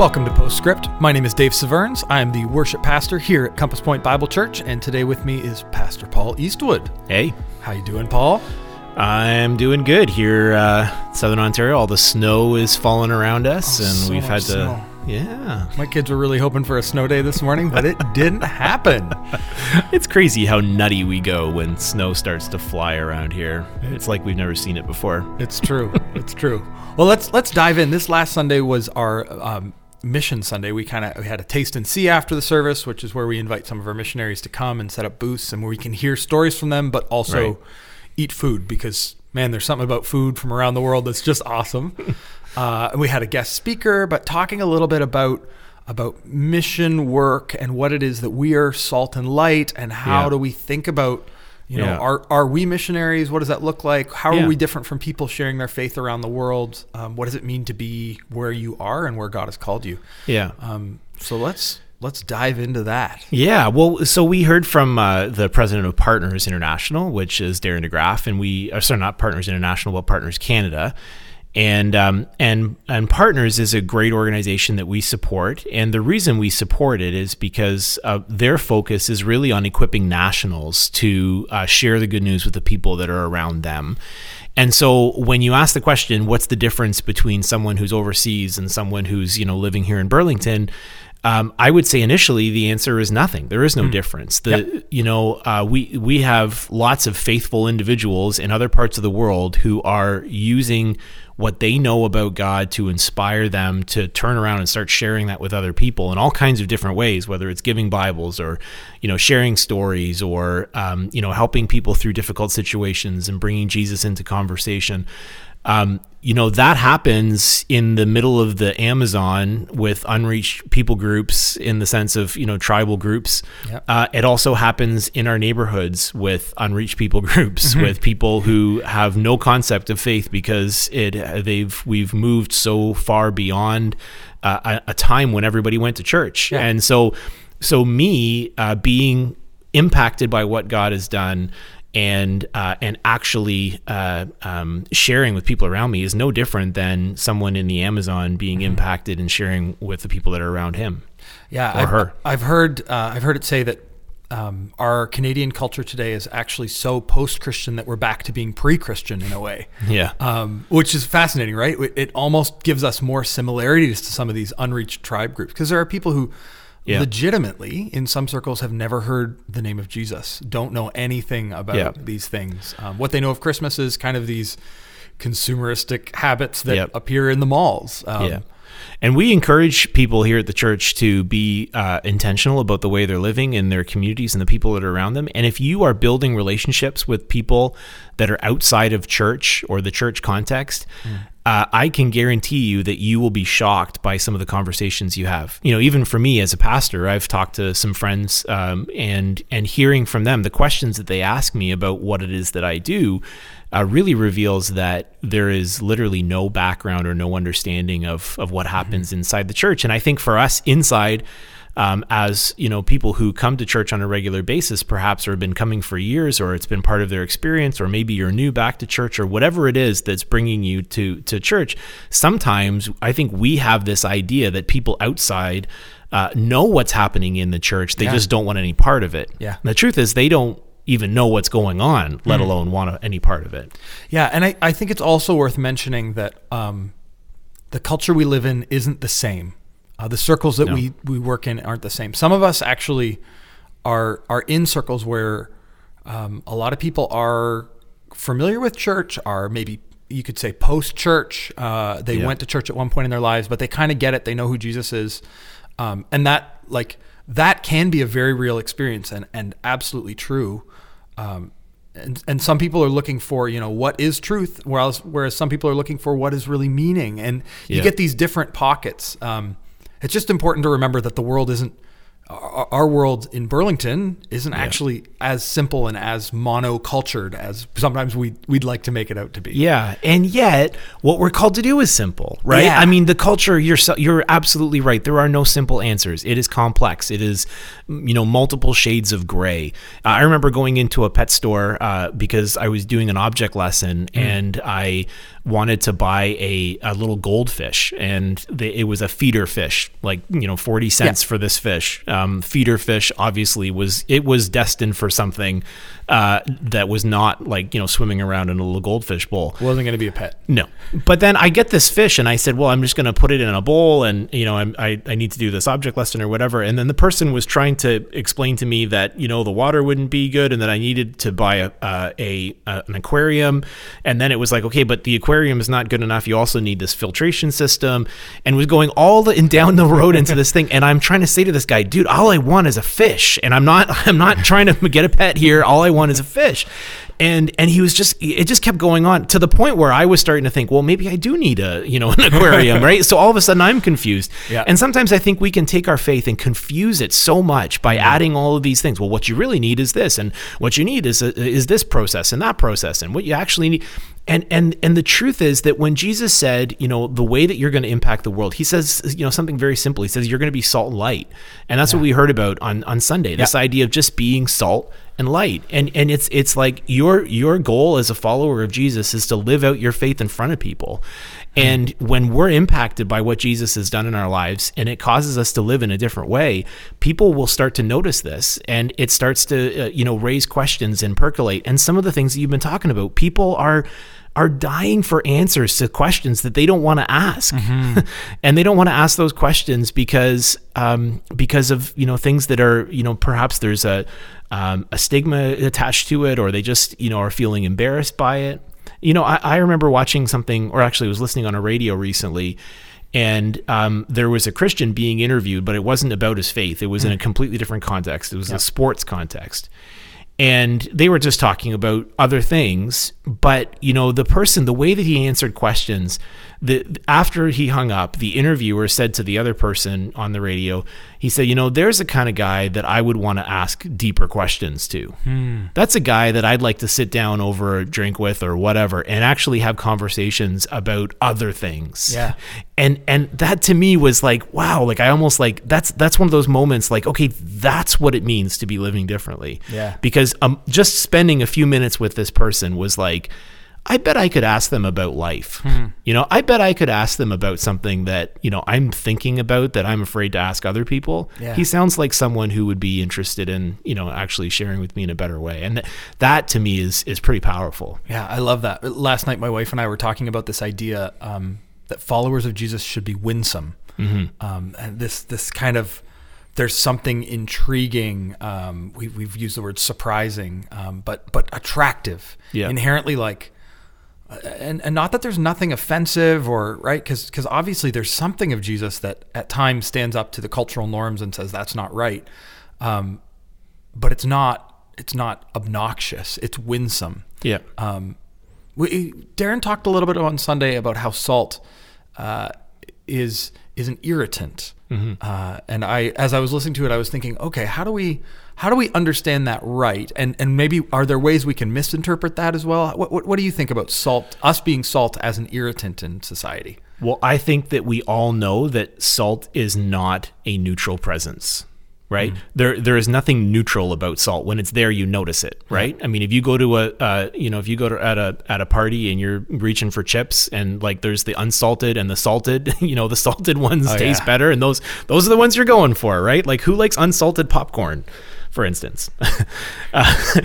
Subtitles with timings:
[0.00, 0.88] Welcome to Postscript.
[0.98, 2.04] My name is Dave Severns.
[2.08, 5.40] I am the worship pastor here at Compass Point Bible Church, and today with me
[5.40, 6.90] is Pastor Paul Eastwood.
[7.06, 8.40] Hey, How you doing, Paul?
[8.96, 11.76] I'm doing good here, uh, Southern Ontario.
[11.76, 14.52] All the snow is falling around us, Oh, and so we've had to.
[14.52, 14.84] snow.
[15.06, 18.42] Yeah, My kids were really hoping for a snow day this morning, but it didn't
[18.42, 19.12] happen.
[19.92, 23.66] it's crazy how nutty we go when snow starts to fly around here.
[23.82, 25.26] It's like we've never seen it before.
[25.38, 25.92] It's true.
[26.14, 26.66] It's true.
[26.96, 27.90] Well, let's let's dive in.
[27.90, 30.72] This last Sunday was our um, mission Sunday.
[30.72, 33.26] We kind of we had a taste and see after the service, which is where
[33.26, 35.76] we invite some of our missionaries to come and set up booths, and where we
[35.76, 37.56] can hear stories from them, but also Right.
[38.16, 41.94] eat food because man, there's something about food from around the world that's just awesome.
[42.56, 45.46] uh, we had a guest speaker, but talking a little bit about
[45.86, 50.24] about mission work and what it is that we are salt and light, and how
[50.24, 50.30] Yeah.
[50.30, 51.26] do we think about
[51.70, 51.98] you know Yeah.
[51.98, 53.30] are are we missionaries?
[53.30, 54.12] What does that look like?
[54.12, 56.84] How are we different from people sharing their faith around the world?
[56.94, 59.84] Um, what does it mean to be where you are and where God has called
[59.84, 59.98] you?
[60.26, 60.50] Yeah.
[60.60, 63.24] Um, so let's let's dive into that.
[63.30, 67.88] Yeah, well, so we heard from uh, the president of Partners International, which is Darren
[67.88, 70.94] DeGraff, and we, are sorry, not Partners International, but Partners Canada,
[71.54, 76.38] and um, and and Partners is a great organization that we support, and the reason
[76.38, 81.66] we support it is because uh, their focus is really on equipping nationals to uh,
[81.66, 83.96] share the good news with the people that are around them.
[84.56, 88.70] And so when you ask the question, what's the difference between someone who's overseas and
[88.70, 90.70] someone who's you know living here in Burlington?
[91.22, 93.48] Um, I would say initially the answer is nothing.
[93.48, 94.40] There is no difference.
[94.40, 99.02] The you know uh, we we have lots of faithful individuals in other parts of
[99.02, 100.96] the world who are using
[101.40, 105.40] what they know about God to inspire them to turn around and start sharing that
[105.40, 108.58] with other people in all kinds of different ways, whether it's giving Bibles or,
[109.00, 113.68] you know, sharing stories or, um, you know, helping people through difficult situations and bringing
[113.68, 115.06] Jesus into conversation.
[115.64, 121.56] Um, you know, that happens in the middle of the Amazon with unreached people groups
[121.56, 123.42] in the sense of, you know, tribal groups.
[123.68, 123.84] Yep.
[123.88, 129.16] Uh, it also happens in our neighborhoods with unreached people groups, with people who have
[129.16, 131.12] no concept of faith because it
[131.44, 133.96] they've we've moved so far beyond
[134.42, 136.60] uh, a, a time when everybody went to church, Yeah.
[136.60, 137.14] and so
[137.60, 139.36] so me uh, being
[139.72, 141.50] impacted by what God has done.
[141.92, 147.16] And uh, and actually uh, um, sharing with people around me is no different than
[147.16, 151.02] someone in the Amazon being impacted and sharing with the people that are around him.
[151.50, 152.12] Yeah, Or I've, her.
[152.24, 153.80] I've heard uh, I've heard it say that
[154.30, 159.22] um, our Canadian culture today is actually so post-Christian that we're back to being pre-Christian
[159.22, 159.66] in a way.
[159.88, 161.76] Yeah, um, which is fascinating, right?
[161.96, 165.80] It almost gives us more similarities to some of these unreached tribe groups because there
[165.80, 166.30] are people who
[166.84, 167.00] Yeah.
[167.00, 171.76] legitimately, in some circles, have never heard the name of Jesus, don't know anything about
[171.76, 171.92] Yeah.
[171.96, 172.74] these things.
[172.78, 174.56] Um, what they know of Christmas is kind of these
[175.18, 176.90] consumeristic habits that Yep.
[176.94, 178.02] appear in the malls.
[178.06, 178.38] Um, yeah.
[179.02, 183.04] And we encourage people here at the church to be uh, intentional about the way
[183.04, 185.28] they're living in their communities and the people that are around them.
[185.34, 187.76] And if you are building relationships with people
[188.16, 190.86] that are outside of church or the church context,
[191.50, 195.16] uh, I can guarantee you that you will be shocked by some of the conversations
[195.16, 195.58] you have.
[195.64, 199.42] You know, even for me as a pastor, I've talked to some friends um, and
[199.50, 202.62] and hearing from them the questions that they ask me about what it is that
[202.62, 203.20] I do
[203.74, 208.68] uh, really reveals that there is literally no background or no understanding of of what
[208.68, 209.82] happens inside the church.
[209.82, 211.24] And I think for us inside,
[211.76, 215.32] um, as you know, people who come to church on a regular basis, perhaps or
[215.32, 218.32] have been coming for years, or it's been part of their experience, or maybe you're
[218.32, 221.76] new back to church, or whatever it is that's bringing you to to church.
[222.10, 225.66] Sometimes I think we have this idea that people outside.
[226.12, 227.94] Uh, know what's happening in the church.
[227.94, 228.14] They Yeah.
[228.14, 229.30] just don't want any part of it.
[229.38, 229.58] Yeah.
[229.62, 233.46] The truth is, they don't even know what's going on, let alone want any part
[233.46, 233.78] of it.
[234.08, 236.94] Yeah, and I, I think it's also worth mentioning that um,
[237.70, 239.54] the culture we live in isn't the same.
[240.00, 240.74] Uh, the circles that No.
[240.74, 242.14] we, we work in aren't the same.
[242.14, 243.20] Some of us actually
[243.84, 245.50] are are in circles where
[246.06, 247.68] um, a lot of people are
[248.14, 251.52] familiar with church, are maybe you could say post church.
[251.58, 252.26] Uh, they Yeah.
[252.26, 254.24] went to church at one point in their lives, but they kind of get it.
[254.24, 255.20] They know who Jesus is,
[255.78, 256.96] um, and that like
[257.28, 260.62] that can be a very real experience and and absolutely true.
[261.18, 261.52] Um,
[261.94, 265.48] and, and some people are looking for you know what is truth whereas whereas some
[265.48, 267.82] people are looking for what is really meaning and you Yeah.
[267.82, 269.56] get these different pockets um,
[270.02, 271.78] it's just important to remember that the world isn't
[272.30, 278.34] our, our world in Burlington isn't actually as simple and as monocultured as sometimes we
[278.46, 279.52] we'd like to make it out to be.
[279.52, 282.64] Yeah, and yet what we're called to do is simple, right?
[282.64, 282.78] Yeah.
[282.78, 283.58] I mean, the culture.
[283.58, 285.02] You're so, you're absolutely right.
[285.02, 286.24] There are no simple answers.
[286.24, 287.10] It is complex.
[287.10, 287.46] It is,
[287.88, 289.72] you know, multiple shades of gray.
[290.04, 293.56] Uh, I remember going into a pet store uh, because I was doing an object
[293.56, 295.06] lesson and I
[295.44, 300.20] wanted to buy a, a little goldfish and the, it was a feeder fish like
[300.28, 301.28] you know 40 cents Yeah.
[301.28, 305.62] for this fish um, feeder fish obviously was it was destined for something
[306.10, 309.84] uh, that was not like you know swimming around in a little goldfish bowl Wasn't
[309.84, 310.34] going to be a pet.
[310.48, 310.66] no.
[311.06, 313.30] But then I get this fish and I said, well, I'm just going to put
[313.30, 315.96] it in a bowl and, you know, I'm, I, I need to do this object
[315.96, 316.62] lesson or whatever.
[316.62, 319.84] And then the person was trying to explain to me that, you know, the water
[319.84, 323.62] wouldn't be good and that I needed to buy a, uh, a, a an aquarium.
[324.04, 326.26] And then it was like, okay, but the aquarium is not good enough.
[326.26, 328.08] You also need this filtration system
[328.44, 330.72] and was going all the, and down the road into this thing.
[330.72, 333.38] And I'm trying to say to this guy, dude, all I want is a fish.
[333.44, 335.62] And I'm not, I'm not trying to get a pet here.
[335.62, 336.66] All I want is a fish
[337.20, 340.06] and and he was just it just kept going on to the point where I
[340.06, 343.04] was starting to think, well, maybe I do need a you know an aquarium, right?
[343.04, 344.32] So all of a sudden I'm confused.
[344.48, 344.64] Yeah.
[344.66, 347.96] And sometimes I think we can take our faith and confuse it so much by
[347.96, 348.06] mm-hmm.
[348.06, 348.98] adding all of these things.
[348.98, 351.84] Well, what you really need is this, and what you need is uh, is this
[351.84, 353.84] process and that process, and what you actually need.
[354.26, 357.56] And and and the truth is that when Jesus said, you know, the way that
[357.56, 360.02] you're going to impact the world, he says, you know, something very simple.
[360.02, 361.28] He says you're going to be salt and light,
[361.68, 363.34] and that's what we heard about on on Sunday.
[363.34, 365.62] This idea of just being salt and light.
[365.70, 369.36] And and it's it's like your your goal as a follower of Jesus is to
[369.36, 371.02] live out your faith in front of people.
[371.56, 375.36] And when we're impacted by what Jesus has done in our lives and it causes
[375.36, 376.64] us to live in a different way
[377.00, 381.02] people will start to notice this and it starts to uh, you know raise questions
[381.02, 381.62] and percolate.
[381.64, 383.84] And some of the things that you've been talking about people are
[384.36, 387.54] are dying for answers to questions that they don't want to ask,
[388.42, 392.46] and they don't want to ask those questions because um, because of you know things
[392.46, 394.06] that are you know perhaps there's a
[394.50, 398.38] um, a stigma attached to it, or they just you know are feeling embarrassed by
[398.38, 398.60] it.
[399.00, 402.56] You know, I, I remember watching something, or actually was listening on a radio recently,
[403.12, 406.82] and um, there was a Christian being interviewed, but it wasn't about his faith.
[406.82, 408.32] It was in a completely different context.
[408.32, 409.68] It was a sports context
[410.40, 413.12] and they were just talking about other things.
[413.26, 416.18] But you know the person the way that he answered questions
[416.62, 420.84] the after he hung up the interviewer said to the other person on the radio
[421.18, 423.86] he said you know there's the kind of guy that i would want to ask
[423.96, 425.14] deeper questions to
[425.72, 429.00] that's a guy that i'd like to sit down over a drink with or whatever
[429.06, 432.34] and actually have conversations about other things Yeah.
[432.76, 436.26] and and that to me was like wow like i almost like that's that's one
[436.26, 439.96] of those moments like okay that's what it means to be living differently Yeah.
[440.02, 443.30] because um, just spending a few minutes with this person was like
[443.86, 445.62] i bet i could ask them about life
[446.04, 449.38] you know i bet i could ask them about something that you know i'm thinking
[449.38, 451.54] about that i'm afraid to ask other people Yeah.
[451.54, 455.02] he sounds like someone who would be interested in you know actually sharing with me
[455.04, 455.86] in a better way and th-
[456.18, 458.84] that to me is is pretty powerful Yeah, I love that.
[458.84, 462.54] Last night, my wife and I were talking about this idea um, that followers of
[462.54, 463.76] Jesus should be winsome.
[463.98, 466.02] Um, and this this kind of
[466.54, 468.34] there's something intriguing.
[468.40, 472.36] Um, we, we've used the word surprising, um, but but attractive.
[472.52, 472.68] Yeah.
[472.70, 473.52] Inherently, like,
[474.44, 478.98] and and not that there's nothing offensive or right, because obviously there's something of Jesus
[479.00, 482.26] that at times stands up to the cultural norms and says that's not right.
[482.80, 483.20] Um,
[483.94, 486.38] but it's not it's not obnoxious.
[486.38, 487.24] It's winsome.
[487.42, 488.16] yeah Um,
[488.76, 491.60] we, Darren talked a little bit on Sunday about how salt
[492.16, 492.50] uh,
[493.06, 494.74] is is an irritant,
[495.20, 497.92] uh, and I, as I was listening to it, I was thinking, okay, how do
[497.92, 498.20] we
[498.60, 500.12] how do we understand that right?
[500.16, 502.90] And and maybe are there ways we can misinterpret that as well?
[502.90, 504.36] What what, what do you think about salt?
[504.42, 506.78] Us being salt as an irritant in society?
[507.00, 511.64] Well, I think that we all know that salt is not a neutral presence,
[512.10, 512.34] right?
[512.54, 514.44] There, there is nothing neutral about salt.
[514.44, 515.98] When it's there, you notice it, right?
[516.04, 518.18] I mean, if you go to a, uh, you know, if you go to at
[518.18, 522.10] a at a party and you're reaching for chips, and like there's the unsalted and
[522.10, 524.26] the salted, you know, the salted ones taste yeah.
[524.26, 526.44] better, and those those are the ones you're going for, right?
[526.44, 528.04] Like who likes unsalted popcorn?
[528.50, 529.10] For instance,
[529.94, 530.40] uh,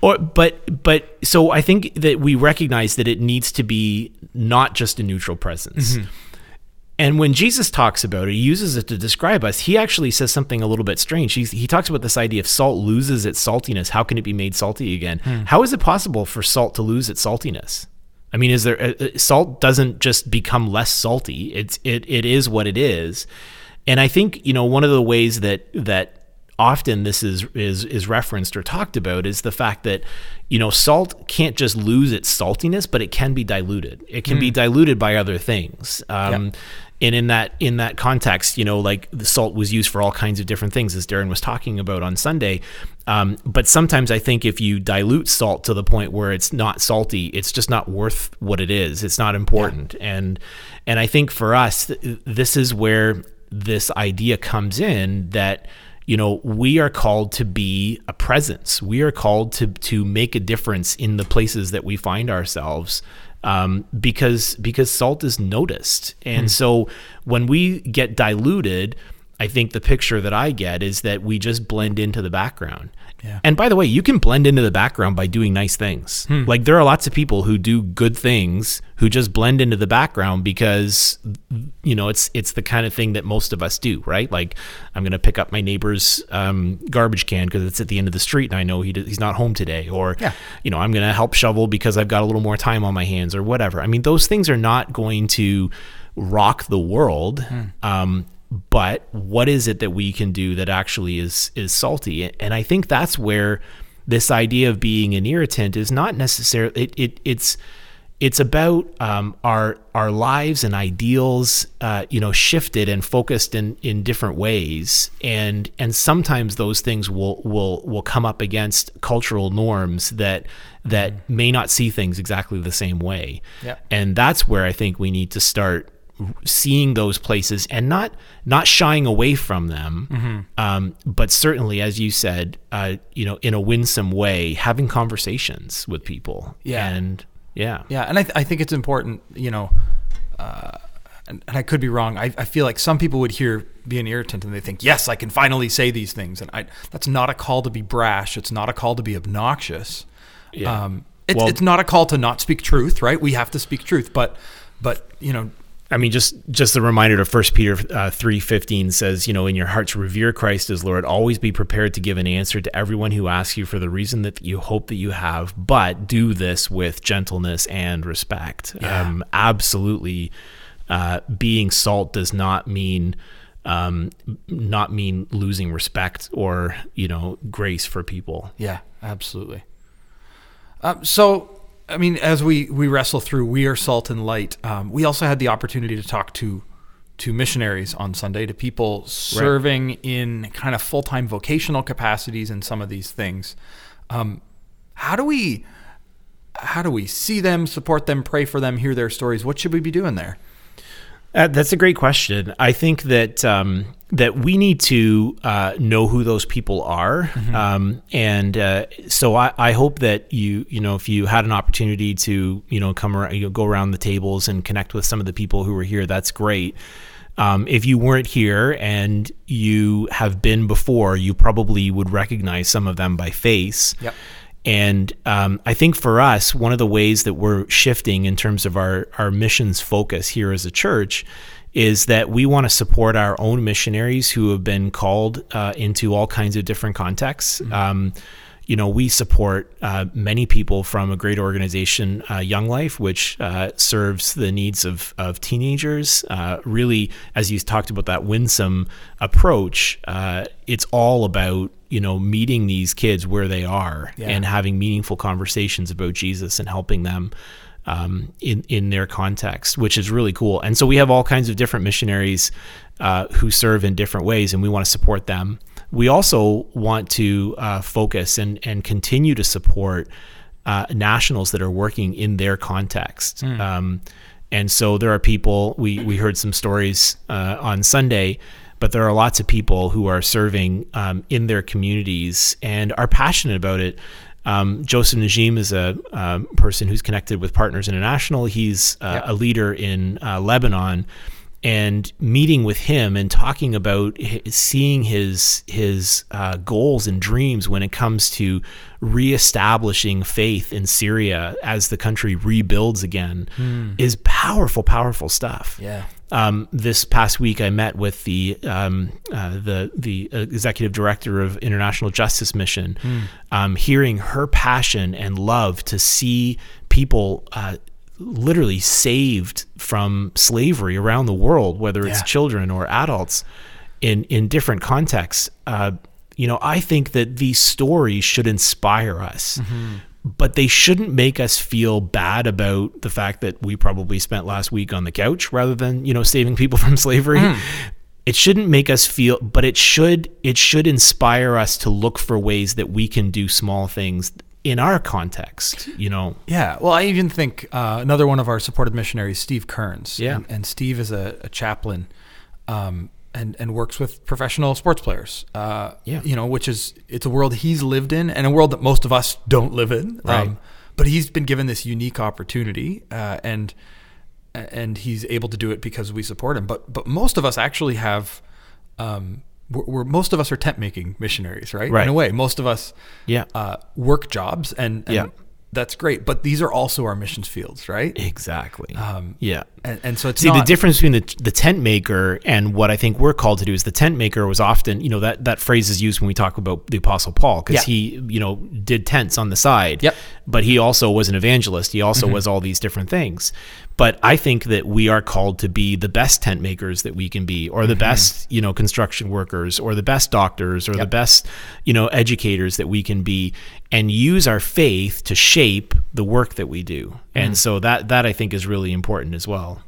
[0.00, 4.74] or but but so I think that we recognize that it needs to be not
[4.74, 5.98] just a neutral presence.
[7.00, 9.60] And when Jesus talks about it, he uses it to describe us.
[9.60, 11.32] He actually says something a little bit strange.
[11.34, 13.90] He's, he talks about this idea of salt loses its saltiness.
[13.90, 15.20] How can it be made salty again?
[15.46, 17.86] How is it possible for salt to lose its saltiness?
[18.32, 21.54] I mean, is there uh, uh, salt doesn't just become less salty?
[21.54, 23.26] It's it it is what it is.
[23.86, 26.17] And I think you know one of the ways that that
[26.58, 30.02] often this is is is referenced or talked about is the fact that
[30.48, 34.04] you know salt can't just lose its saltiness, but it can be diluted.
[34.08, 36.02] It can be diluted by other things.
[36.08, 36.56] Um, Yep.
[37.00, 40.10] And in that in that context, you know, like the salt was used for all
[40.10, 42.60] kinds of different things, as Darren was talking about on Sunday.
[43.06, 46.80] Um, but sometimes I think if you dilute salt to the point where it's not
[46.80, 49.04] salty, it's just not worth what it is.
[49.04, 49.94] It's not important.
[50.00, 50.40] And
[50.88, 55.68] and I think for us, th- this is where this idea comes in that
[56.08, 58.80] you know we are called to be a presence.
[58.80, 63.02] We are called to to make a difference in the places that we find ourselves
[63.44, 66.14] um, because because salt is noticed.
[66.22, 66.88] And so
[67.24, 68.96] when we get diluted
[69.40, 72.90] i think the picture that i get is that we just blend into the background.
[73.24, 73.40] Yeah.
[73.42, 76.24] and by the way you can blend into the background by doing nice things.
[76.30, 79.88] Like there are lots of people who do good things who just blend into the
[79.88, 81.18] background because
[81.82, 84.30] you know it's it's the kind of thing that most of us do right?
[84.30, 84.54] Like
[84.94, 88.06] i'm going to pick up my neighbor's um, garbage can because it's at the end
[88.06, 89.88] of the street and i know he d- he's not home today.
[89.88, 90.32] Or Yeah.
[90.62, 92.94] you know i'm going to help shovel because i've got a little more time on
[92.94, 93.80] my hands or whatever.
[93.80, 95.72] I mean those things are not going to
[96.14, 97.44] rock the world.
[97.82, 98.26] Um,
[98.70, 102.30] but what is it that we can do that actually is is salty?
[102.40, 103.60] And i think that's where
[104.06, 107.56] this idea of being an irritant is not necessarily it, it it's
[108.20, 113.76] it's about um, our our lives and ideals, uh, you know, shifted and focused in,
[113.82, 119.50] in different ways, and and sometimes those things will will will come up against cultural
[119.50, 120.46] norms that
[120.84, 123.76] that may not see things exactly the same way, Yeah.
[123.88, 125.88] and that's where I think we need to start
[126.44, 128.12] seeing those places and not
[128.44, 133.54] not shying away from them, um, but certainly, as you said, uh, you know, in
[133.54, 136.88] a winsome way, having conversations with people, Yeah.
[136.88, 139.70] and yeah, Yeah, and I, th- I think it's important, you know,
[140.38, 140.78] uh,
[141.26, 142.16] and, and I could be wrong.
[142.16, 145.08] I, I feel like some people would hear be an irritant and they think, yes,
[145.08, 146.40] I can finally say these things.
[146.40, 148.36] And I, that's not a call to be brash.
[148.36, 150.06] It's not a call to be obnoxious.
[150.52, 150.84] Yeah.
[150.84, 153.20] Um, it's, Well- it's not a call to not speak truth, right?
[153.20, 154.36] We have to speak truth, but,
[154.80, 155.50] but you know,
[155.90, 159.46] I mean, just just a reminder to First Peter uh, three fifteen says, you know,
[159.46, 161.04] in your hearts revere Christ as Lord.
[161.04, 164.22] Always be prepared to give an answer to everyone who asks you for the reason
[164.22, 168.76] that you hope that you have, but do this with gentleness and respect.
[168.80, 169.00] Yeah.
[169.00, 170.30] Um, absolutely,
[170.90, 173.16] uh, being salt does not mean
[173.64, 174.10] um,
[174.46, 178.52] not mean losing respect or you know grace for people.
[178.58, 179.64] Yeah, absolutely.
[180.82, 181.57] Um, so,
[181.88, 184.56] I mean, as we we wrestle through, we are salt and light.
[184.64, 186.62] Um, we also had the opportunity to talk to
[187.18, 192.62] to missionaries on Sunday, to people serving in kind of full time vocational capacities in
[192.62, 193.56] some of these things.
[194.10, 194.40] Um,
[194.94, 195.64] how do we
[196.58, 199.44] how do we see them, support them, pray for them, hear their stories?
[199.44, 200.38] What should we be doing there?
[201.38, 202.52] Uh, that's a great question.
[202.58, 208.02] I think that um, that we need to uh, know who those people are, um,
[208.12, 212.16] and uh, so I, I hope that you you know if you had an opportunity
[212.16, 215.20] to you know come around, you know, go around the tables and connect with some
[215.20, 216.06] of the people who were here.
[216.06, 216.74] That's great.
[217.36, 222.88] Um, if you weren't here and you have been before, you probably would recognize some
[222.88, 223.94] of them by face.
[224.00, 224.14] Yep.
[224.68, 228.66] And um, I think for us, one of the ways that we're shifting in terms
[228.66, 231.24] of our, our missions focus here as a church
[231.72, 236.14] is that we want to support our own missionaries who have been called uh, into
[236.14, 237.62] all kinds of different contexts.
[237.72, 238.12] Um,
[238.68, 243.36] you know, we support uh, many people from a great organization, uh, Young Life, which
[243.40, 246.22] uh, serves the needs of, of teenagers.
[246.28, 248.86] Uh, really, as you talked about that winsome
[249.20, 254.28] approach, uh, it's all about you know meeting these kids where they are Yeah.
[254.28, 257.30] and having meaningful conversations about Jesus and helping them
[257.86, 260.60] um, in in their context, which is really cool.
[260.60, 262.52] And so we have all kinds of different missionaries
[263.00, 265.58] uh, who serve in different ways, and we want to support them.
[265.90, 270.08] We also want to uh, focus and and continue to support
[270.66, 273.42] uh, nationals that are working in their context.
[273.42, 274.00] Um,
[274.50, 275.74] and so there are people.
[275.78, 278.38] We we heard some stories uh, on Sunday.
[278.80, 283.08] But there are lots of people who are serving um, in their communities and are
[283.08, 283.98] passionate about it.
[284.44, 288.46] Um, Joseph Najim is a um, person who's connected with Partners International.
[288.46, 291.06] He's uh, a leader in uh, Lebanon,
[291.64, 297.82] and meeting with him and talking about seeing his his uh, goals and dreams when
[297.82, 298.62] it comes to
[299.00, 303.48] reestablishing faith in Syria as the country rebuilds again
[303.98, 305.78] is powerful, powerful stuff.
[305.80, 306.04] Yeah.
[306.30, 311.56] Um, this past week, I met with the um, uh, the the executive director of
[311.58, 312.98] International Justice Mission,
[313.50, 317.78] um, hearing her passion and love to see people uh,
[318.18, 322.24] literally saved from slavery around the world, whether it's Yeah.
[322.24, 323.44] children or adults,
[324.00, 325.50] in in different contexts.
[325.66, 325.92] Uh,
[326.36, 329.60] you know, I think that these stories should inspire us.
[330.36, 334.70] But they shouldn't make us feel bad about the fact that we probably spent last
[334.70, 337.40] week on the couch rather than, you know, saving people from slavery.
[338.26, 342.38] It shouldn't make us feel but it should it should inspire us to look for
[342.38, 344.32] ways that we can do small things
[344.70, 346.36] in our context, you know.
[346.46, 346.78] Yeah.
[346.80, 350.18] Well, I even think uh, another one of our supported missionaries, Steve Kearns.
[350.18, 350.36] Yeah.
[350.36, 352.06] And, and Steve is a, a chaplain
[352.66, 355.46] um, and, and works with professional sports players.
[355.54, 356.20] Uh, Yeah.
[356.24, 359.04] You know, which is, it's a world he's lived in and a world that most
[359.04, 360.20] of us don't live in.
[360.24, 360.56] Um, Right.
[360.96, 363.74] but he's been given this unique opportunity uh, and
[364.54, 366.66] and he's able to do it because we support him.
[366.66, 368.42] But but most of us actually have,
[368.98, 371.90] um, we're, we're most of us are tent making missionaries, right?
[371.90, 372.02] Right.
[372.04, 372.92] In a way, most of us,
[373.26, 373.44] Yeah.
[373.54, 375.26] uh, work jobs, and, and Yeah.
[375.72, 376.24] that's great.
[376.24, 378.12] But these are also our missions fields, right?
[378.18, 378.94] Exactly.
[378.96, 379.64] Um, yeah.
[379.84, 382.90] And, and so it's See, not, the difference between the, the tent maker and what
[382.90, 385.44] I think we're called to do is the tent maker was often, you know, that,
[385.44, 387.92] that phrase is used when we talk about the Apostle Paul because Yeah.
[387.94, 390.02] he, you know, did tents on the side.
[390.02, 390.14] Yep.
[390.14, 390.50] Mm-hmm.
[390.50, 391.92] But he also was an evangelist.
[391.92, 393.52] He also was all these different things.
[393.98, 397.28] But I think that we are called to be the best tent makers that we
[397.28, 397.98] can be, or the Mm-hmm.
[397.98, 401.46] best, you know, construction workers, or the best doctors, or the best,
[401.84, 403.52] you know, educators that we can be,
[403.92, 407.08] and use our faith to shape the work that we do.
[407.08, 407.18] Mm-hmm.
[407.38, 409.82] And so that that I think is really important as well.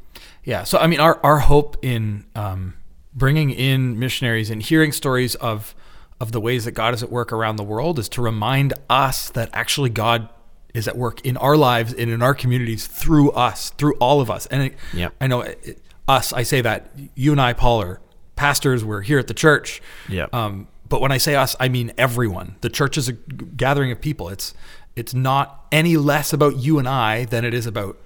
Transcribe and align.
Yeah. 0.45 0.64
So 0.64 0.79
I 0.79 0.87
mean, 0.88 1.00
our 1.00 1.21
our 1.23 1.38
hope 1.38 1.76
in 1.81 2.25
um, 2.35 2.75
bringing 3.14 3.50
in 3.50 3.99
missionaries 3.99 4.50
and 4.50 4.61
hearing 4.61 4.93
stories 4.93 5.37
of 5.37 5.75
of 6.21 6.33
the 6.33 6.40
ways 6.40 6.64
that 6.64 6.73
God 6.73 6.95
is 6.95 7.02
at 7.02 7.11
work 7.11 7.33
around 7.33 7.57
the 7.57 7.64
world 7.64 7.99
is 7.99 8.09
to 8.11 8.23
remind 8.23 8.75
us 8.90 9.31
that 9.31 9.49
actually 9.52 9.90
God 9.90 10.29
is 10.74 10.86
at 10.88 10.96
work 10.96 11.24
in 11.24 11.36
our 11.36 11.56
lives 11.56 11.92
and 11.92 12.10
in 12.10 12.22
our 12.22 12.34
communities 12.34 12.86
through 12.86 13.30
us, 13.32 13.70
through 13.70 13.94
all 13.94 14.20
of 14.20 14.30
us. 14.30 14.46
And 14.46 14.62
it, 14.64 14.74
Yep. 14.94 15.14
I 15.20 15.26
know 15.26 15.40
it, 15.42 15.78
us. 16.08 16.32
I 16.32 16.42
say 16.42 16.60
that 16.60 16.90
you 17.14 17.32
and 17.32 17.40
I, 17.40 17.52
Paul, 17.52 17.82
are 17.82 18.00
pastors. 18.36 18.84
We're 18.84 19.02
here 19.02 19.18
at 19.18 19.26
the 19.26 19.34
church. 19.34 19.80
Yep. 20.08 20.34
Um, 20.34 20.68
but 20.88 21.00
when 21.00 21.12
I 21.12 21.18
say 21.18 21.34
us, 21.36 21.54
I 21.60 21.68
mean 21.68 21.92
everyone. 21.98 22.56
The 22.62 22.70
church 22.70 22.98
is 22.98 23.08
a 23.08 23.12
g- 23.12 23.20
gathering 23.56 23.92
of 23.92 24.00
people. 24.00 24.28
It's 24.28 24.54
it's 24.96 25.14
not 25.14 25.66
any 25.70 25.96
less 25.96 26.32
about 26.32 26.56
you 26.56 26.78
and 26.78 26.88
I 26.88 27.24
than 27.26 27.44
it 27.44 27.54
is 27.54 27.64
about 27.66 27.96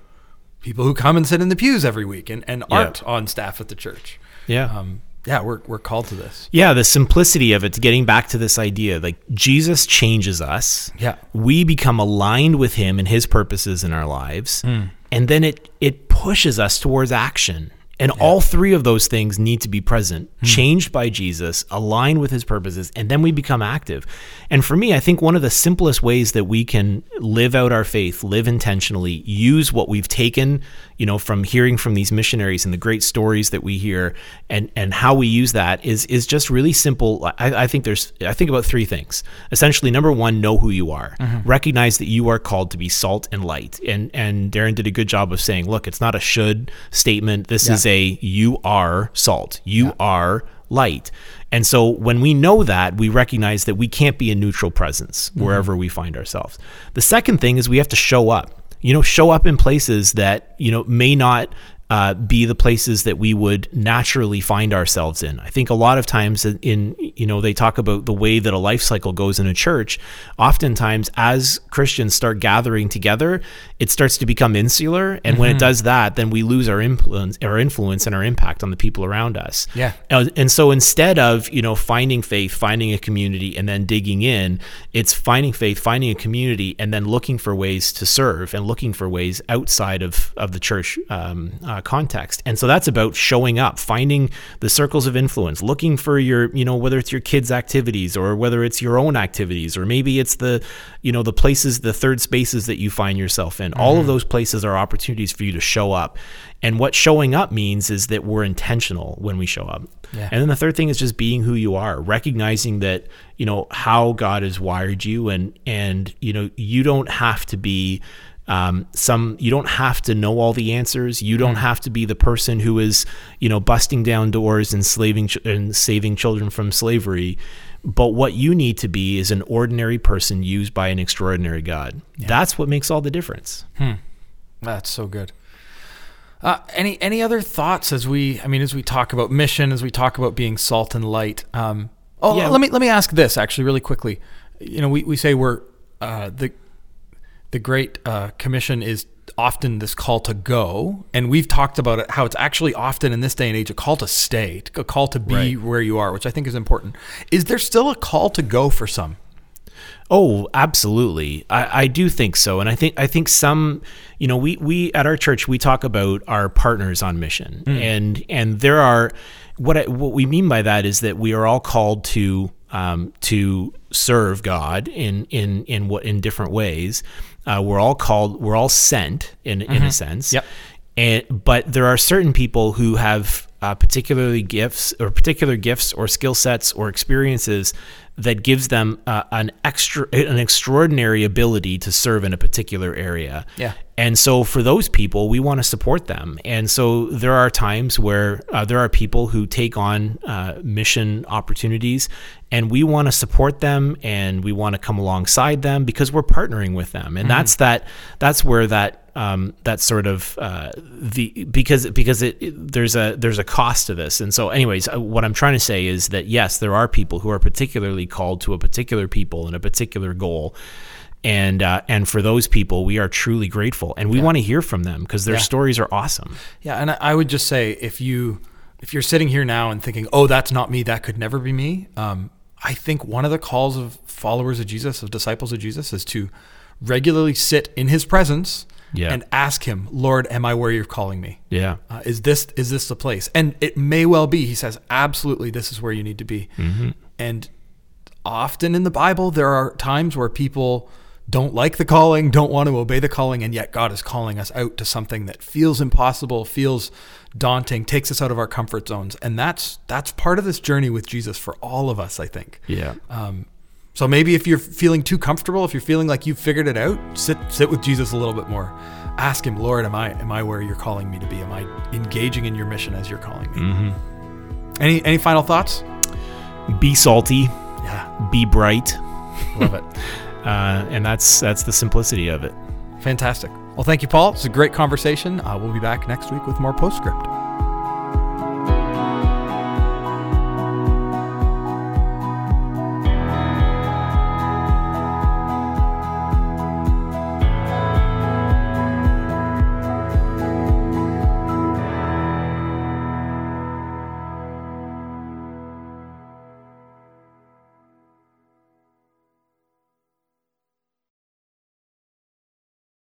people 0.61 0.85
who 0.85 0.93
come 0.93 1.17
and 1.17 1.27
sit 1.27 1.41
in 1.41 1.49
the 1.49 1.57
pews 1.57 1.85
every 1.85 2.05
week 2.05 2.29
and, 2.29 2.45
and 2.47 2.63
aren't 2.71 3.03
on 3.05 3.27
staff 3.27 3.61
at 3.61 3.69
the 3.69 3.75
church. 3.75 4.21
Yeah. 4.47 4.67
Um, 4.67 5.01
yeah, 5.27 5.41
we're, 5.41 5.61
we're 5.67 5.79
called 5.79 6.07
to 6.07 6.15
this. 6.15 6.49
Yeah, 6.53 6.73
the 6.73 6.85
simplicity 6.85 7.53
of 7.53 7.65
it, 7.65 7.81
getting 7.81 8.05
back 8.05 8.29
to 8.29 8.39
this 8.39 8.59
idea, 8.59 9.01
like 9.01 9.17
Jesus 9.33 9.87
changes 9.87 10.41
us. 10.41 10.91
Yeah. 10.99 11.17
We 11.33 11.65
become 11.65 11.99
aligned 11.99 12.57
with 12.57 12.75
him 12.75 12.99
and 12.99 13.09
his 13.09 13.27
purposes 13.27 13.85
in 13.85 13.93
our 13.93 14.07
lives. 14.07 14.63
Hmm. 14.63 14.85
And 15.11 15.29
then 15.29 15.45
it 15.45 15.71
it 15.81 16.09
pushes 16.09 16.59
us 16.59 16.81
towards 16.81 17.13
action. 17.13 17.71
And 18.01 18.11
all 18.13 18.41
three 18.41 18.73
of 18.73 18.83
those 18.83 19.07
things 19.07 19.39
need 19.39 19.61
to 19.61 19.69
be 19.69 19.81
present, 19.81 20.29
Hmm. 20.41 20.47
changed 20.47 20.91
by 20.93 21.09
Jesus, 21.09 21.65
aligned 21.71 22.21
with 22.21 22.31
his 22.33 22.45
purposes, 22.45 22.91
and 22.97 23.09
then 23.09 23.23
we 23.23 23.31
become 23.31 23.63
active. 23.63 24.05
And 24.51 24.65
for 24.65 24.77
me, 24.77 24.93
I 24.95 25.01
think 25.01 25.23
one 25.23 25.37
of 25.37 25.43
the 25.43 25.51
simplest 25.51 26.03
ways 26.03 26.33
that 26.33 26.45
we 26.45 26.65
can 26.65 27.03
live 27.21 27.55
out 27.55 27.71
our 27.73 27.85
faith, 27.85 28.25
live 28.25 28.49
intentionally, 28.49 29.23
use 29.25 29.73
what 29.73 29.89
we've 29.89 30.09
taken, 30.09 30.61
you 30.99 31.07
know, 31.07 31.19
from 31.19 31.45
hearing 31.45 31.77
from 31.77 31.95
these 31.95 32.11
missionaries 32.11 32.65
and 32.65 32.75
the 32.75 32.79
great 32.79 33.03
stories 33.03 33.51
that 33.51 33.63
we 33.63 33.79
hear 33.79 34.15
and 34.51 34.71
and 34.77 34.93
how 34.95 35.15
we 35.15 35.27
use 35.27 35.53
that 35.53 35.85
is 35.85 36.05
is 36.07 36.27
just 36.27 36.51
really 36.51 36.73
simple. 36.73 37.25
I, 37.39 37.65
I 37.65 37.67
think 37.67 37.85
there's 37.85 38.13
I 38.27 38.33
think 38.33 38.51
about 38.51 38.65
three 38.65 38.85
things. 38.85 39.23
Essentially, 39.53 39.91
number 39.91 40.11
one, 40.13 40.41
know 40.41 40.59
who 40.59 40.71
you 40.71 40.91
are. 40.91 41.17
Recognize 41.45 41.99
that 41.99 42.07
you 42.09 42.29
are 42.29 42.39
called 42.39 42.71
to 42.73 42.77
be 42.79 42.89
salt 42.89 43.29
and 43.33 43.45
light. 43.45 43.79
And 43.87 44.11
and 44.15 44.51
Darren 44.53 44.75
did 44.75 44.87
a 44.87 44.91
good 44.91 45.09
job 45.09 45.33
of 45.33 45.41
saying, 45.41 45.69
look, 45.69 45.87
it's 45.87 46.01
not 46.01 46.15
a 46.15 46.21
should 46.21 46.71
statement. 46.91 47.49
This 47.49 47.69
is 47.69 47.84
a 47.87 48.19
you 48.21 48.59
are 48.65 49.11
salt. 49.13 49.61
You 49.65 49.95
are 49.99 50.45
light. 50.71 51.11
And 51.53 51.67
so 51.67 51.89
when 51.89 52.21
we 52.21 52.35
know 52.35 52.65
that, 52.65 52.97
we 52.97 53.09
recognize 53.09 53.65
that 53.65 53.77
we 53.77 53.87
can't 53.87 54.19
be 54.19 54.31
a 54.31 54.35
neutral 54.35 54.71
presence 54.71 55.31
mm-hmm. 55.31 55.45
wherever 55.45 55.77
we 55.77 55.89
find 55.89 56.17
ourselves. 56.17 56.59
The 56.95 57.01
second 57.01 57.41
thing 57.41 57.59
is 57.59 57.69
we 57.69 57.79
have 57.79 57.89
to 57.89 57.97
show 57.97 58.31
up. 58.31 58.61
You 58.81 58.93
know, 58.93 59.01
show 59.01 59.31
up 59.31 59.47
in 59.47 59.57
places 59.57 60.13
that, 60.13 60.55
you 60.59 60.71
know, 60.71 60.85
may 60.85 61.17
not 61.17 61.55
uh, 61.91 62.15
be 62.15 62.45
the 62.45 62.55
places 62.55 63.03
that 63.03 63.19
we 63.19 63.35
would 63.35 63.69
naturally 63.73 64.41
find 64.41 64.73
ourselves 64.73 65.23
in. 65.23 65.39
I 65.41 65.51
think 65.51 65.71
a 65.71 65.75
lot 65.75 65.99
of 65.99 66.07
times 66.07 66.45
in, 66.45 66.97
you 66.99 67.27
know, 67.27 67.41
they 67.41 67.53
talk 67.53 67.79
about 67.79 68.07
the 68.07 68.13
way 68.13 68.39
that 68.39 68.55
a 68.55 68.59
life 68.59 68.83
cycle 68.83 69.13
goes 69.13 69.39
in 69.39 69.47
a 69.47 69.55
church. 69.55 69.99
Oftentimes, 70.39 71.11
as 71.15 71.61
Christians 71.71 72.15
start 72.15 72.41
gathering 72.41 72.89
together, 72.89 73.43
it 73.79 73.91
starts 73.91 74.19
to 74.19 74.27
become 74.27 74.57
insular. 74.57 75.21
And 75.25 75.39
when 75.39 75.55
it 75.55 75.59
does 75.59 75.83
that, 75.83 76.17
then 76.17 76.31
we 76.31 76.43
lose 76.43 76.69
our 76.69 76.81
influence, 76.81 77.39
our 77.43 77.59
influence 77.59 78.07
and 78.07 78.15
our 78.15 78.25
impact 78.25 78.63
on 78.63 78.71
the 78.71 78.77
people 78.77 79.05
around 79.05 79.37
us. 79.37 79.67
Yeah. 79.75 79.93
Uh, 80.11 80.27
And 80.37 80.51
so 80.51 80.71
instead 80.71 81.19
of, 81.19 81.51
you 81.51 81.63
know, 81.63 81.75
finding 81.75 82.23
faith, 82.23 82.53
finding 82.53 82.93
a 82.93 82.99
community, 82.99 83.57
and 83.57 83.69
then 83.69 83.85
digging 83.85 84.23
in, 84.23 84.59
it's 84.93 85.13
finding 85.13 85.53
faith, 85.53 85.79
finding 85.79 86.11
a 86.11 86.15
community, 86.15 86.75
and 86.79 86.93
then 86.93 87.05
looking 87.05 87.39
for 87.39 87.55
ways 87.55 87.93
to 87.93 88.07
serve 88.07 88.55
and 88.55 88.67
looking 88.67 88.93
for 88.93 89.09
ways 89.09 89.43
outside 89.49 90.03
of, 90.03 90.33
of 90.37 90.53
the 90.53 90.61
church 90.61 90.99
um, 91.11 91.53
uh, 91.67 91.81
context. 91.85 92.43
And 92.45 92.59
so 92.59 92.67
that's 92.67 92.89
about 92.89 93.15
showing 93.15 93.59
up, 93.59 93.79
finding 93.79 94.31
the 94.61 94.69
circles 94.69 95.07
of 95.07 95.17
influence, 95.17 95.63
looking 95.63 95.97
for 95.97 96.19
your, 96.19 96.55
you 96.57 96.65
know, 96.65 96.77
whether 96.77 96.99
it's 96.99 97.13
your 97.13 97.21
kids' 97.21 97.53
activities 97.53 98.17
or 98.17 98.35
whether 98.35 98.65
it's 98.65 98.83
your 98.83 98.99
own 98.99 99.17
activities, 99.17 99.77
or 99.77 99.87
maybe 99.87 100.19
it's 100.19 100.37
the, 100.37 100.63
you 101.03 101.13
know, 101.13 101.23
the 101.23 101.33
places, 101.33 101.81
the 101.81 101.93
third 101.93 102.21
spaces 102.21 102.67
that 102.67 102.79
you 102.79 102.91
find 102.91 103.19
yourself 103.19 103.61
in. 103.61 103.73
All 103.75 103.93
of 103.95 104.01
mm-hmm. 104.01 104.09
those 104.09 104.25
places 104.25 104.65
are 104.65 104.77
opportunities 104.77 105.33
for 105.33 105.45
you 105.45 105.53
to 105.53 105.61
show 105.61 105.93
up. 105.93 106.19
And 106.63 106.79
what 106.79 106.95
showing 106.95 107.35
up 107.35 107.53
means 107.53 107.91
is 107.91 108.07
that 108.07 108.25
we're 108.25 108.43
intentional 108.43 109.19
when 109.21 109.37
we 109.37 109.45
show 109.45 109.65
up. 109.65 109.83
Yeah. 110.15 110.29
And 110.33 110.41
then 110.41 110.49
the 110.49 110.57
third 110.57 110.77
thing 110.77 110.89
is 110.89 110.99
just 110.99 111.17
being 111.17 111.43
who 111.43 111.55
you 111.55 111.75
are, 111.75 112.01
recognizing 112.01 112.79
that, 112.81 113.07
you 113.37 113.45
know, 113.45 113.67
how 113.71 114.13
God 114.13 114.43
has 114.43 114.59
wired 114.59 115.05
you 115.05 115.29
and 115.29 115.59
and 115.67 116.15
you 116.21 116.33
know, 116.33 116.51
you 116.57 116.83
don't 116.83 117.11
have 117.11 117.45
to 117.47 117.57
be 117.57 118.01
um, 118.47 118.87
some 118.93 119.37
you 119.41 119.51
don't 119.51 119.69
have 119.69 120.03
to 120.03 120.15
know 120.15 120.39
all 120.39 120.53
the 120.53 120.73
answers. 120.75 121.23
You 121.23 121.37
don't 121.39 121.55
have 121.57 121.81
to 121.81 121.91
be 121.91 122.05
the 122.05 122.15
person 122.15 122.61
who 122.61 122.79
is, 122.79 123.07
you 123.41 123.49
know, 123.49 123.59
busting 123.61 124.03
down 124.03 124.31
doors 124.31 124.75
and 124.75 124.85
slaving 124.85 125.29
ch- 125.29 125.39
and 125.45 125.75
saving 125.75 126.17
children 126.17 126.51
from 126.51 126.71
slavery. 126.71 127.39
But 127.83 128.09
what 128.09 128.33
you 128.35 128.55
need 128.55 128.79
to 128.79 128.89
be 128.89 129.19
is 129.19 129.31
an 129.31 129.43
ordinary 129.43 129.99
person 129.99 130.43
used 130.43 130.73
by 130.75 130.89
an 130.89 130.99
extraordinary 130.99 131.63
God. 131.63 132.01
That's 132.19 132.59
what 132.59 132.69
makes 132.69 132.91
all 132.91 133.01
the 133.01 133.11
difference. 133.11 133.65
That's 134.63 134.91
so 134.91 135.07
good. 135.07 135.33
Uh, 136.43 136.59
any 136.75 137.01
any 137.01 137.23
other 137.23 137.41
thoughts 137.41 137.93
as 137.93 138.07
we 138.07 138.41
I 138.43 138.47
mean 138.47 138.61
as 138.61 138.75
we 138.75 138.83
talk 138.83 139.13
about 139.15 139.31
mission 139.31 139.73
as 139.73 139.83
we 139.83 139.91
talk 139.91 140.19
about 140.19 140.35
being 140.35 140.59
salt 140.59 140.95
and 140.95 141.03
light? 141.05 141.45
Um, 141.55 141.89
oh, 142.23 142.37
Yeah. 142.37 142.49
let 142.49 142.61
me 142.61 142.69
let 142.69 142.81
me 142.83 142.89
ask 142.89 143.11
this 143.13 143.39
actually 143.39 143.65
really 143.65 143.81
quickly. 143.81 144.21
You 144.61 144.83
know, 144.83 144.89
we, 144.91 145.03
we 145.05 145.17
say 145.17 145.33
we're 145.33 145.63
uh, 146.03 146.29
the 146.29 146.53
the 147.55 147.61
Great 147.61 148.01
uh, 148.05 148.31
Commission 148.37 148.83
is 148.83 149.07
often 149.39 149.79
this 149.79 149.95
call 149.95 150.19
to 150.19 150.35
go, 150.35 151.05
and 151.15 151.31
we've 151.31 151.47
talked 151.47 151.79
about 151.79 152.01
it 152.01 152.11
how 152.11 152.25
it's 152.25 152.35
actually 152.37 152.75
often 152.75 153.13
in 153.13 153.21
this 153.21 153.33
day 153.33 153.49
and 153.49 153.57
age 153.57 153.71
a 153.71 153.75
call 153.75 153.97
to 153.97 154.09
stay, 154.09 154.61
a 154.75 154.83
call 154.83 155.07
to 155.07 155.21
be 155.21 155.35
Right. 155.35 155.61
where 155.63 155.81
you 155.81 155.97
are, 155.97 156.13
which 156.13 156.27
I 156.27 156.31
think 156.31 156.49
is 156.49 156.57
important. 156.57 156.97
Is 157.31 157.45
there 157.45 157.59
still 157.61 157.91
a 157.91 157.95
call 157.95 158.29
to 158.31 158.43
go 158.43 158.71
for 158.71 158.89
some? 158.89 159.19
Oh, 160.11 160.49
absolutely. 160.53 161.47
I, 161.49 161.83
I 161.83 161.87
do 161.87 162.09
think 162.09 162.35
so, 162.35 162.59
and 162.59 162.69
I 162.69 162.75
think 162.75 162.99
I 162.99 163.07
think 163.07 163.29
some, 163.29 163.83
you 164.19 164.27
know, 164.27 164.37
we 164.37 164.57
we 164.57 164.93
at 164.93 165.07
our 165.07 165.17
church 165.17 165.47
we 165.47 165.57
talk 165.57 165.85
about 165.85 166.23
our 166.27 166.49
partners 166.49 167.05
on 167.05 167.21
mission, 167.21 167.63
and 167.69 168.21
and 168.29 168.61
there 168.61 168.81
are 168.81 169.13
what 169.59 169.77
I, 169.77 169.85
what 169.85 170.13
we 170.13 170.27
mean 170.27 170.49
by 170.49 170.63
that 170.63 170.85
is 170.85 171.01
that 171.01 171.17
we 171.19 171.33
are 171.35 171.47
all 171.47 171.61
called 171.61 172.03
to 172.17 172.51
um, 172.73 173.13
to 173.21 173.73
serve 173.93 174.43
God 174.43 174.89
in 174.89 175.25
in 175.31 175.65
in 175.67 175.87
what 175.87 176.05
in 176.05 176.21
different 176.21 176.51
ways. 176.51 177.05
Uh, 177.47 177.63
we're 177.65 177.81
all 177.81 177.95
called. 177.95 178.41
We're 178.41 178.57
all 178.57 178.69
sent 178.69 179.35
in 179.45 179.63
in 179.63 179.83
a 179.83 179.93
sense. 179.93 180.33
Yep. 180.33 180.45
And 180.97 181.45
but 181.45 181.71
there 181.71 181.87
are 181.87 181.97
certain 181.97 182.33
people 182.33 182.73
who 182.73 182.97
have 182.97 183.49
uh, 183.61 183.75
particularly 183.75 184.43
gifts 184.43 184.95
or 185.01 185.11
particular 185.11 185.57
gifts 185.57 185.93
or 185.93 186.07
skill 186.07 186.35
sets 186.35 186.73
or 186.73 186.89
experiences 186.89 187.73
that 188.17 188.43
gives 188.45 188.69
them 188.69 188.99
uh, 189.07 189.25
an 189.33 189.51
extra, 189.65 190.07
an 190.13 190.39
extraordinary 190.39 191.25
ability 191.25 191.79
to 191.79 191.91
serve 191.91 192.23
in 192.25 192.33
a 192.33 192.37
particular 192.37 192.95
area. 192.95 193.45
Yeah. 193.57 193.73
And 193.97 194.19
so 194.19 194.43
for 194.43 194.61
those 194.63 194.89
people, 194.89 195.29
we 195.29 195.39
want 195.39 195.59
to 195.61 195.63
support 195.65 196.07
them. 196.07 196.39
And 196.45 196.69
so 196.69 197.07
there 197.11 197.33
are 197.33 197.49
times 197.49 197.97
where 197.99 198.41
uh, 198.53 198.65
there 198.65 198.79
are 198.81 198.89
people 198.89 199.29
who 199.29 199.47
take 199.47 199.77
on 199.77 200.19
uh, 200.25 200.61
mission 200.65 201.25
opportunities, 201.27 202.09
and 202.51 202.71
we 202.73 202.83
want 202.83 203.07
to 203.07 203.13
support 203.13 203.61
them 203.61 203.97
and 204.03 204.43
we 204.45 204.51
want 204.53 204.75
to 204.75 204.79
come 204.81 204.99
alongside 204.99 205.63
them 205.63 205.85
because 205.85 206.11
we're 206.13 206.23
partnering 206.25 206.75
with 206.75 206.91
them. 206.93 207.17
And 207.17 207.31
that's 207.31 207.57
that. 207.57 207.87
That's 208.19 208.45
where 208.45 208.67
that 208.67 209.01
um, 209.17 209.55
that 209.63 209.79
sort 209.79 210.09
of 210.09 210.37
uh, 210.41 210.73
the 210.77 211.45
because 211.45 211.89
because 211.91 212.21
it, 212.23 212.37
it- 212.41 212.73
there's 212.73 212.97
a 212.97 213.15
there's 213.17 213.39
a 213.39 213.45
cost 213.45 213.87
to 213.87 213.95
this. 213.95 214.21
And 214.21 214.35
so, 214.35 214.49
anyways, 214.49 214.89
uh, 214.89 215.01
what 215.01 215.25
I'm 215.25 215.35
trying 215.35 215.55
to 215.55 215.61
say 215.61 215.87
is 215.87 216.09
that 216.09 216.27
yes, 216.27 216.59
there 216.59 216.75
are 216.75 216.89
people 216.89 217.21
who 217.21 217.31
are 217.31 217.39
particularly 217.39 218.04
called 218.07 218.41
to 218.43 218.55
a 218.55 218.59
particular 218.59 219.09
people 219.09 219.47
and 219.47 219.55
a 219.57 219.61
particular 219.61 220.15
goal. 220.15 220.55
And 221.23 221.63
uh, 221.63 221.81
and 221.89 222.07
for 222.07 222.21
those 222.21 222.47
people, 222.49 222.85
we 222.85 222.99
are 222.99 223.09
truly 223.09 223.49
grateful, 223.49 223.95
and 223.97 224.11
we 224.11 224.21
want 224.21 224.37
to 224.37 224.43
hear 224.43 224.61
from 224.61 224.83
them 224.83 225.01
because 225.03 225.25
their 225.25 225.37
Yeah. 225.37 225.41
stories 225.41 225.79
are 225.79 225.89
awesome. 225.91 226.37
Yeah, 226.61 226.77
and 226.77 226.91
I- 226.91 227.15
would 227.15 227.29
just 227.29 227.47
say 227.47 227.73
if 227.81 227.99
you 228.01 228.41
if 228.81 228.93
you're 228.93 229.01
sitting 229.03 229.29
here 229.29 229.45
now 229.45 229.71
and 229.71 229.83
thinking, 229.83 230.07
"Oh, 230.13 230.27
that's 230.27 230.53
not 230.53 230.71
me. 230.71 230.83
That 230.83 231.03
could 231.03 231.17
never 231.17 231.39
be 231.39 231.51
me." 231.53 231.89
Um, 231.97 232.29
I 232.63 232.75
think 232.75 233.05
one 233.07 233.25
of 233.25 233.31
the 233.31 233.39
calls 233.39 233.79
of 233.79 233.99
followers 234.05 234.61
of 234.61 234.67
Jesus, 234.67 235.03
of 235.03 235.11
disciples 235.11 235.51
of 235.53 235.59
Jesus, 235.61 235.95
is 235.95 236.05
to 236.07 236.29
regularly 236.83 237.33
sit 237.33 237.73
in 237.75 237.89
His 237.89 238.05
presence 238.05 238.67
Yeah. 238.93 239.11
and 239.11 239.25
ask 239.33 239.65
Him, 239.65 239.89
"Lord, 239.91 240.27
am 240.31 240.45
I 240.45 240.53
where 240.53 240.71
you're 240.71 240.85
calling 240.85 241.23
me? 241.23 241.41
Yeah, 241.49 241.77
Uh, 241.89 242.01
is 242.05 242.21
this 242.21 242.49
is 242.55 242.69
this 242.69 242.87
the 242.89 242.97
place?" 242.97 243.31
And 243.35 243.55
it 243.63 243.79
may 243.79 244.05
well 244.05 244.27
be. 244.27 244.45
He 244.45 244.55
says, 244.55 244.79
"Absolutely, 244.91 245.51
this 245.51 245.73
is 245.73 245.81
where 245.81 245.93
you 245.93 246.03
need 246.03 246.19
to 246.19 246.25
be." 246.25 246.51
And 247.19 247.49
often 248.25 248.75
in 248.75 248.83
the 248.85 248.91
Bible, 248.91 249.31
there 249.31 249.49
are 249.49 249.75
times 249.77 250.17
where 250.17 250.29
people 250.29 250.89
don't 251.29 251.55
like 251.55 251.79
the 251.79 251.85
calling, 251.85 252.31
don't 252.31 252.51
want 252.51 252.69
to 252.69 252.77
obey 252.77 252.99
the 252.99 253.09
calling, 253.09 253.43
and 253.43 253.55
yet 253.55 253.73
God 253.73 253.93
is 253.93 254.03
calling 254.03 254.39
us 254.39 254.53
out 254.55 254.77
to 254.77 254.85
something 254.85 255.27
that 255.27 255.43
feels 255.43 255.81
impossible, 255.81 256.45
feels 256.45 256.91
daunting, 257.37 257.85
takes 257.85 258.11
us 258.11 258.21
out 258.21 258.31
of 258.31 258.39
our 258.39 258.47
comfort 258.47 258.89
zones, 258.89 259.17
and 259.17 259.39
that's 259.39 259.79
that's 259.87 260.13
part 260.13 260.39
of 260.39 260.45
this 260.45 260.61
journey 260.61 260.91
with 260.91 261.07
Jesus 261.07 261.39
for 261.39 261.55
all 261.57 261.89
of 261.89 261.99
us, 261.99 262.21
I 262.21 262.27
think. 262.27 262.61
yeah, 262.67 262.95
Um, 263.09 263.47
so 263.95 264.09
maybe 264.09 264.35
if 264.35 264.47
you're 264.47 264.59
feeling 264.59 265.03
too 265.03 265.19
comfortable, 265.19 265.65
if 265.65 265.73
you're 265.73 265.81
feeling 265.81 266.09
like 266.09 266.27
you've 266.27 266.39
figured 266.39 266.67
it 266.67 266.77
out, 266.77 266.99
sit 267.17 267.39
sit 267.49 267.71
with 267.71 267.81
Jesus 267.81 268.13
a 268.13 268.17
little 268.17 268.35
bit 268.35 268.49
more. 268.49 268.73
Ask 269.17 269.47
him, 269.47 269.57
Lord, 269.57 269.85
am 269.85 269.95
I 269.95 270.11
am 270.21 270.33
I 270.33 270.43
where 270.43 270.61
you're 270.61 270.75
calling 270.75 271.11
me 271.11 271.19
to 271.21 271.27
be? 271.29 271.37
Am 271.37 271.53
I 271.53 271.63
engaging 271.93 272.45
in 272.45 272.55
your 272.55 272.67
mission 272.67 272.95
as 272.95 273.09
you're 273.09 273.21
calling 273.21 273.51
me? 273.53 273.59
Mm-hmm. 273.59 274.83
Any 274.83 275.05
any 275.05 275.19
final 275.19 275.43
thoughts? 275.43 275.85
be 276.81 276.95
salty, 276.95 277.49
Yeah, 277.85 278.29
be 278.33 278.45
bright, 278.45 278.97
love 279.57 279.75
it. 279.75 279.85
uh, 280.45 280.87
and 280.91 281.05
that's 281.05 281.41
that's 281.41 281.63
the 281.63 281.73
simplicity 281.73 282.29
of 282.29 282.43
it. 282.43 282.53
Fantastic. 283.01 283.51
Well, 283.77 283.85
thank 283.85 284.03
you, 284.03 284.09
Paul. 284.09 284.33
It's 284.33 284.45
a 284.45 284.49
great 284.49 284.73
conversation. 284.73 285.41
Uh, 285.41 285.59
we'll 285.59 285.73
be 285.73 285.81
back 285.81 286.09
next 286.09 286.33
week 286.33 286.47
with 286.47 286.59
more 286.61 286.73
postscript. 286.73 287.44